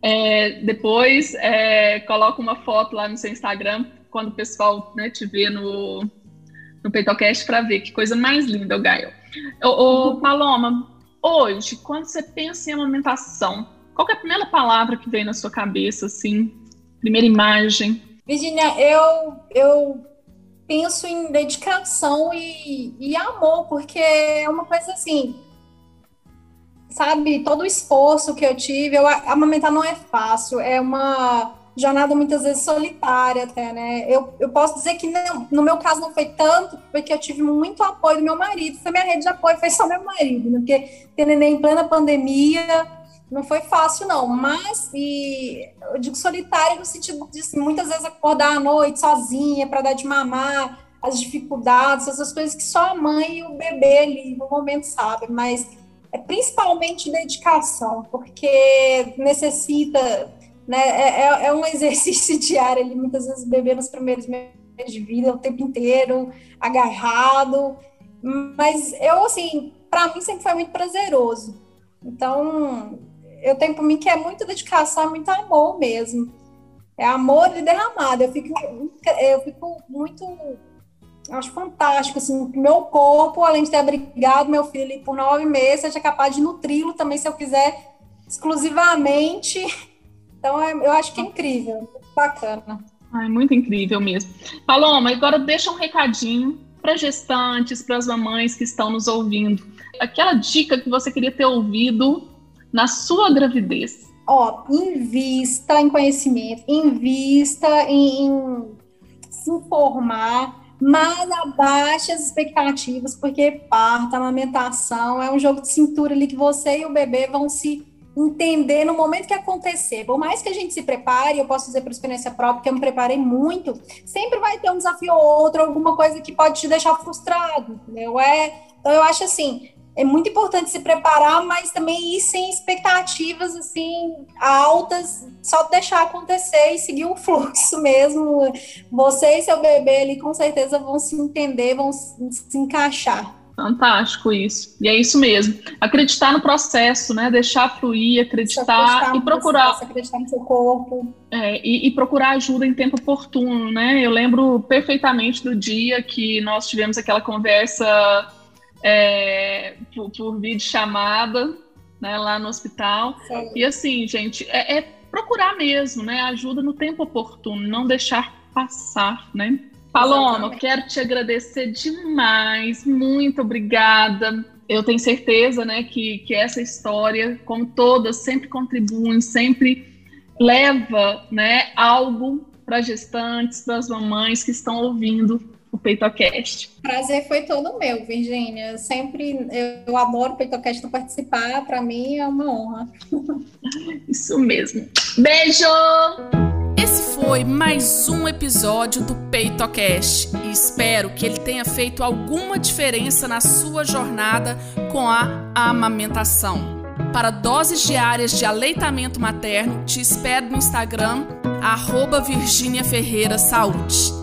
É, 0.03 0.61
depois, 0.63 1.35
é, 1.35 2.01
coloca 2.01 2.41
uma 2.41 2.57
foto 2.57 2.97
lá 2.97 3.07
no 3.07 3.19
seu 3.19 3.31
Instagram, 3.31 3.85
quando 4.11 4.29
o 4.29 4.35
pessoal 4.35 4.93
né, 4.97 5.11
te 5.11 5.27
vê 5.27 5.51
no, 5.51 6.11
no 6.83 6.91
Peitocast 6.91 7.45
para 7.47 7.63
ver 7.63 7.81
que 7.81 7.93
coisa 7.93 8.17
mais 8.17 8.47
linda 8.47 8.77
o 8.77 8.81
Gael. 8.81 9.13
Ô, 9.63 10.17
Paloma, 10.17 10.89
hoje, 11.23 11.77
quando 11.77 12.05
você 12.05 12.23
pensa 12.23 12.71
em 12.71 12.75
amamentação, 12.75 13.69
qual 13.95 14.09
é 14.09 14.13
a 14.13 14.17
primeira 14.17 14.47
palavra 14.47 14.97
que 14.97 15.11
vem 15.11 15.25
na 15.25 15.35
sua 15.35 15.51
cabeça, 15.51 16.07
assim? 16.07 16.53
Primeira 17.01 17.27
imagem? 17.27 18.03
Virginia, 18.27 18.81
eu, 18.81 19.37
eu 19.51 20.07
penso 20.67 21.07
em 21.07 21.31
dedicação 21.33 22.33
e, 22.33 22.95
e 22.99 23.17
amor, 23.17 23.67
porque 23.67 23.99
é 23.99 24.49
uma 24.49 24.65
coisa 24.65 24.93
assim, 24.93 25.35
sabe, 26.89 27.41
todo 27.41 27.63
o 27.63 27.67
esforço 27.67 28.35
que 28.35 28.45
eu 28.45 28.55
tive, 28.57 28.97
eu, 28.97 29.07
amamentar 29.07 29.73
não 29.73 29.85
é 29.85 29.95
fácil, 29.95 30.61
é 30.61 30.81
uma 30.81 31.60
jornada 31.81 32.15
muitas 32.15 32.43
vezes 32.43 32.63
solitária 32.63 33.45
até, 33.45 33.73
né? 33.73 34.05
Eu, 34.09 34.35
eu 34.39 34.49
posso 34.51 34.75
dizer 34.75 34.95
que 34.95 35.09
não, 35.09 35.49
no 35.51 35.63
meu 35.63 35.77
caso 35.79 36.01
não 36.01 36.13
foi 36.13 36.27
tanto, 36.27 36.79
porque 36.91 37.13
eu 37.13 37.19
tive 37.19 37.43
muito 37.43 37.83
apoio 37.83 38.19
do 38.19 38.25
meu 38.25 38.37
marido, 38.37 38.79
foi 38.79 38.93
minha 38.93 39.05
rede 39.05 39.23
de 39.23 39.29
apoio, 39.29 39.59
foi 39.59 39.71
só 39.71 39.87
meu 39.87 40.03
marido, 40.05 40.51
né? 40.51 40.59
porque 40.59 41.09
ter 41.17 41.27
neném 41.27 41.55
em 41.55 41.61
plena 41.61 41.85
pandemia 41.85 42.87
não 43.31 43.45
foi 43.45 43.61
fácil 43.61 44.09
não, 44.09 44.27
mas 44.27 44.91
e, 44.93 45.69
eu 45.93 46.01
digo 46.01 46.17
solitária 46.17 46.77
no 46.77 46.85
sentido 46.85 47.29
de 47.31 47.41
assim, 47.41 47.61
muitas 47.61 47.89
vezes 47.89 48.05
acordar 48.05 48.57
à 48.57 48.61
noite 48.61 48.99
sozinha 48.99 49.69
para 49.69 49.83
dar 49.83 49.93
de 49.93 50.05
mamar, 50.05 50.79
as 51.01 51.19
dificuldades, 51.19 52.09
essas 52.09 52.33
coisas 52.33 52.55
que 52.55 52.63
só 52.63 52.91
a 52.91 52.95
mãe 52.95 53.39
e 53.39 53.43
o 53.45 53.55
bebê 53.55 53.99
ali 53.99 54.37
no 54.37 54.49
momento 54.49 54.85
sabem, 54.85 55.31
mas 55.31 55.67
é 56.13 56.19
principalmente 56.19 57.11
dedicação, 57.11 58.03
porque 58.11 59.15
necessita 59.17 60.33
né? 60.67 60.79
É, 60.79 61.21
é, 61.21 61.47
é 61.47 61.53
um 61.53 61.65
exercício 61.67 62.39
diário 62.39 62.83
ali, 62.83 62.95
muitas 62.95 63.27
vezes 63.27 63.45
beber 63.45 63.77
nos 63.77 63.89
primeiros 63.89 64.27
meses 64.27 64.53
de 64.89 65.01
vida, 65.01 65.33
o 65.33 65.39
tempo 65.39 65.63
inteiro, 65.63 66.31
agarrado. 66.59 67.77
Mas 68.23 68.93
eu, 69.01 69.25
assim, 69.25 69.73
para 69.91 70.15
mim 70.15 70.21
sempre 70.21 70.43
foi 70.43 70.55
muito 70.55 70.71
prazeroso. 70.71 71.61
Então, 72.05 72.99
eu 73.43 73.57
tenho 73.57 73.75
para 73.75 73.85
mim 73.85 73.99
que 73.99 74.09
é 74.09 74.17
muita 74.17 74.45
dedicação, 74.45 75.05
é 75.05 75.09
muito 75.09 75.29
amor 75.29 75.79
mesmo. 75.79 76.33
É 76.97 77.07
amor 77.07 77.49
derramado. 77.51 78.23
Eu 78.23 78.33
fico, 78.33 78.55
eu 79.21 79.41
fico 79.43 79.83
muito 79.89 80.25
acho 81.31 81.53
fantástico, 81.53 82.19
assim, 82.19 82.51
meu 82.55 82.83
corpo, 82.83 83.45
além 83.45 83.63
de 83.63 83.71
ter 83.71 83.77
abrigado 83.77 84.49
meu 84.49 84.65
filho 84.65 85.01
por 85.05 85.15
nove 85.15 85.45
meses, 85.45 85.83
seja 85.83 86.01
capaz 86.01 86.35
de 86.35 86.41
nutri-lo 86.41 86.95
também, 86.95 87.19
se 87.19 87.29
eu 87.29 87.33
quiser, 87.33 87.95
exclusivamente. 88.27 89.65
Então, 90.41 90.61
é, 90.61 90.73
eu 90.73 90.91
acho 90.93 91.15
que 91.15 91.21
é 91.21 91.25
incrível, 91.25 91.89
bacana. 92.17 92.83
Ai, 93.13 93.29
muito 93.29 93.53
incrível 93.53 94.01
mesmo. 94.01 94.33
Paloma, 94.67 95.11
agora 95.11 95.39
deixa 95.39 95.71
um 95.71 95.75
recadinho 95.75 96.59
para 96.81 96.97
gestantes, 96.97 97.83
para 97.83 97.99
as 97.99 98.07
mamães 98.07 98.55
que 98.55 98.65
estão 98.65 98.91
nos 98.91 99.07
ouvindo. 99.07 99.63
Aquela 100.01 100.33
dica 100.33 100.79
que 100.79 100.89
você 100.89 101.13
queria 101.13 101.31
ter 101.31 101.45
ouvido 101.45 102.27
na 102.73 102.87
sua 102.87 103.31
gravidez. 103.33 104.11
Ó, 104.27 104.65
invista 104.71 105.79
em 105.79 105.91
conhecimento, 105.91 106.65
invista 106.67 107.69
em, 107.89 108.29
em 108.29 108.65
se 109.29 109.51
informar, 109.51 110.75
mas 110.81 111.31
abaixe 111.31 112.13
as 112.13 112.27
expectativas, 112.27 113.15
porque 113.15 113.51
parto, 113.69 114.17
amamentação 114.17 115.23
é 115.23 115.31
um 115.31 115.39
jogo 115.39 115.61
de 115.61 115.71
cintura 115.71 116.15
ali 116.15 116.27
que 116.27 116.37
você 116.37 116.81
e 116.81 116.87
o 116.87 116.93
bebê 116.93 117.27
vão 117.27 117.49
se 117.49 117.90
entender 118.17 118.85
no 118.85 118.95
momento 118.95 119.27
que 119.27 119.35
acontecer. 119.35 120.05
Por 120.05 120.19
mais 120.19 120.43
que 120.43 120.49
a 120.49 120.55
gente 120.55 120.75
se 120.75 120.83
prepare, 120.83 121.39
eu 121.39 121.45
posso 121.45 121.67
dizer 121.67 121.81
por 121.83 121.91
experiência 121.91 122.31
própria 122.31 122.63
que 122.63 122.69
eu 122.69 122.75
me 122.75 122.81
preparei 122.81 123.17
muito, 123.17 123.81
sempre 124.05 124.39
vai 124.39 124.59
ter 124.59 124.71
um 124.71 124.77
desafio 124.77 125.15
ou 125.15 125.43
outro, 125.43 125.63
alguma 125.63 125.97
coisa 125.97 126.21
que 126.21 126.33
pode 126.33 126.61
te 126.61 126.69
deixar 126.69 126.97
frustrado, 126.97 127.75
entendeu? 127.75 128.19
É, 128.19 128.53
então 128.81 128.93
eu 128.93 129.03
acho 129.03 129.25
assim, 129.25 129.71
é 129.97 130.05
muito 130.05 130.31
importante 130.31 130.71
se 130.71 130.81
preparar, 130.81 131.45
mas 131.45 131.73
também 131.73 132.17
ir 132.17 132.21
sem 132.21 132.49
expectativas 132.49 133.57
assim 133.57 134.27
altas, 134.41 135.27
só 135.43 135.65
deixar 135.65 136.03
acontecer 136.03 136.75
e 136.75 136.79
seguir 136.79 137.07
o 137.07 137.17
fluxo 137.17 137.79
mesmo. 137.83 138.53
Você 138.91 139.39
e 139.39 139.43
seu 139.43 139.61
bebê 139.61 139.99
ali 139.99 140.19
com 140.19 140.33
certeza 140.33 140.79
vão 140.79 140.99
se 140.99 141.15
entender, 141.17 141.75
vão 141.75 141.93
se 141.93 142.57
encaixar. 142.57 143.40
Fantástico 143.61 144.33
isso. 144.33 144.77
E 144.81 144.89
é 144.89 144.99
isso 144.99 145.19
mesmo. 145.19 145.59
Acreditar 145.81 146.33
no 146.33 146.41
processo, 146.41 147.13
né? 147.13 147.31
Deixar 147.31 147.79
fluir, 147.79 148.23
acreditar 148.23 149.15
e 149.15 149.21
procurar. 149.21 149.67
Processo, 149.67 149.85
acreditar 149.85 150.19
no 150.19 150.29
seu 150.29 150.41
corpo. 150.41 151.15
É, 151.31 151.61
e, 151.67 151.87
e, 151.87 151.91
procurar 151.91 152.31
ajuda 152.31 152.67
em 152.67 152.73
tempo 152.73 152.97
oportuno, 152.99 153.71
né? 153.71 154.01
Eu 154.05 154.11
lembro 154.11 154.61
perfeitamente 154.61 155.45
do 155.45 155.55
dia 155.55 156.03
que 156.03 156.41
nós 156.41 156.69
tivemos 156.69 156.97
aquela 156.97 157.21
conversa 157.21 158.29
é, 158.83 159.75
por, 159.95 160.11
por 160.11 160.41
vídeo 160.41 160.67
chamada, 160.67 161.55
né? 162.01 162.17
Lá 162.17 162.39
no 162.39 162.49
hospital. 162.49 163.17
Sim. 163.29 163.53
E 163.55 163.65
assim, 163.65 164.09
gente, 164.09 164.47
é, 164.49 164.79
é 164.79 164.83
procurar 165.11 165.57
mesmo, 165.57 166.03
né? 166.03 166.23
Ajuda 166.23 166.63
no 166.63 166.73
tempo 166.73 167.03
oportuno, 167.03 167.69
não 167.69 167.87
deixar 167.87 168.35
passar, 168.55 169.29
né? 169.35 169.59
Paloma, 169.93 170.51
quero 170.51 170.87
te 170.87 171.01
agradecer 171.01 171.73
demais, 171.73 172.85
muito 172.85 173.41
obrigada. 173.43 174.45
Eu 174.69 174.85
tenho 174.85 174.99
certeza, 174.99 175.65
né, 175.65 175.83
que, 175.83 176.19
que 176.19 176.35
essa 176.35 176.63
história, 176.63 177.41
como 177.45 177.67
todas, 177.67 178.17
sempre 178.17 178.49
contribuem, 178.49 179.21
sempre 179.21 179.89
leva, 180.39 181.27
né, 181.31 181.73
algo 181.75 182.47
para 182.65 182.81
gestantes, 182.81 183.63
para 183.63 183.77
as 183.77 183.89
mamães 183.89 184.45
que 184.45 184.53
estão 184.53 184.77
ouvindo 184.77 185.43
o 185.73 185.79
PeitoCast. 185.79 186.71
Prazer 186.83 187.27
foi 187.27 187.43
todo 187.43 187.79
meu, 187.79 188.05
Virgínia. 188.05 188.79
Sempre 188.79 189.49
eu, 189.51 189.83
eu 189.87 189.97
adoro 189.97 190.35
o 190.35 190.37
PeitoCast 190.37 190.87
participar, 190.89 191.65
para 191.67 191.83
mim 191.83 192.17
é 192.17 192.27
uma 192.27 192.49
honra. 192.49 192.89
Isso 194.09 194.39
mesmo. 194.39 194.89
Beijo! 195.19 196.60
Esse 196.83 197.15
foi 197.15 197.45
mais 197.45 198.09
um 198.09 198.27
episódio 198.27 199.03
do 199.03 199.15
PeitoCast 199.15 200.35
e 200.47 200.51
espero 200.51 201.11
que 201.11 201.27
ele 201.27 201.39
tenha 201.39 201.63
feito 201.63 202.03
alguma 202.03 202.59
diferença 202.59 203.29
na 203.29 203.39
sua 203.39 203.85
jornada 203.85 204.57
com 204.91 205.07
a 205.07 205.51
amamentação. 205.55 206.81
Para 207.13 207.31
doses 207.31 207.83
diárias 207.83 208.39
de 208.39 208.47
aleitamento 208.47 209.21
materno, 209.21 209.85
te 209.85 210.01
espero 210.01 210.49
no 210.49 210.57
Instagram, 210.57 211.27
arroba 211.61 212.19
Virginia 212.19 212.83
Ferreira 212.83 213.37
Saúde. 213.37 214.20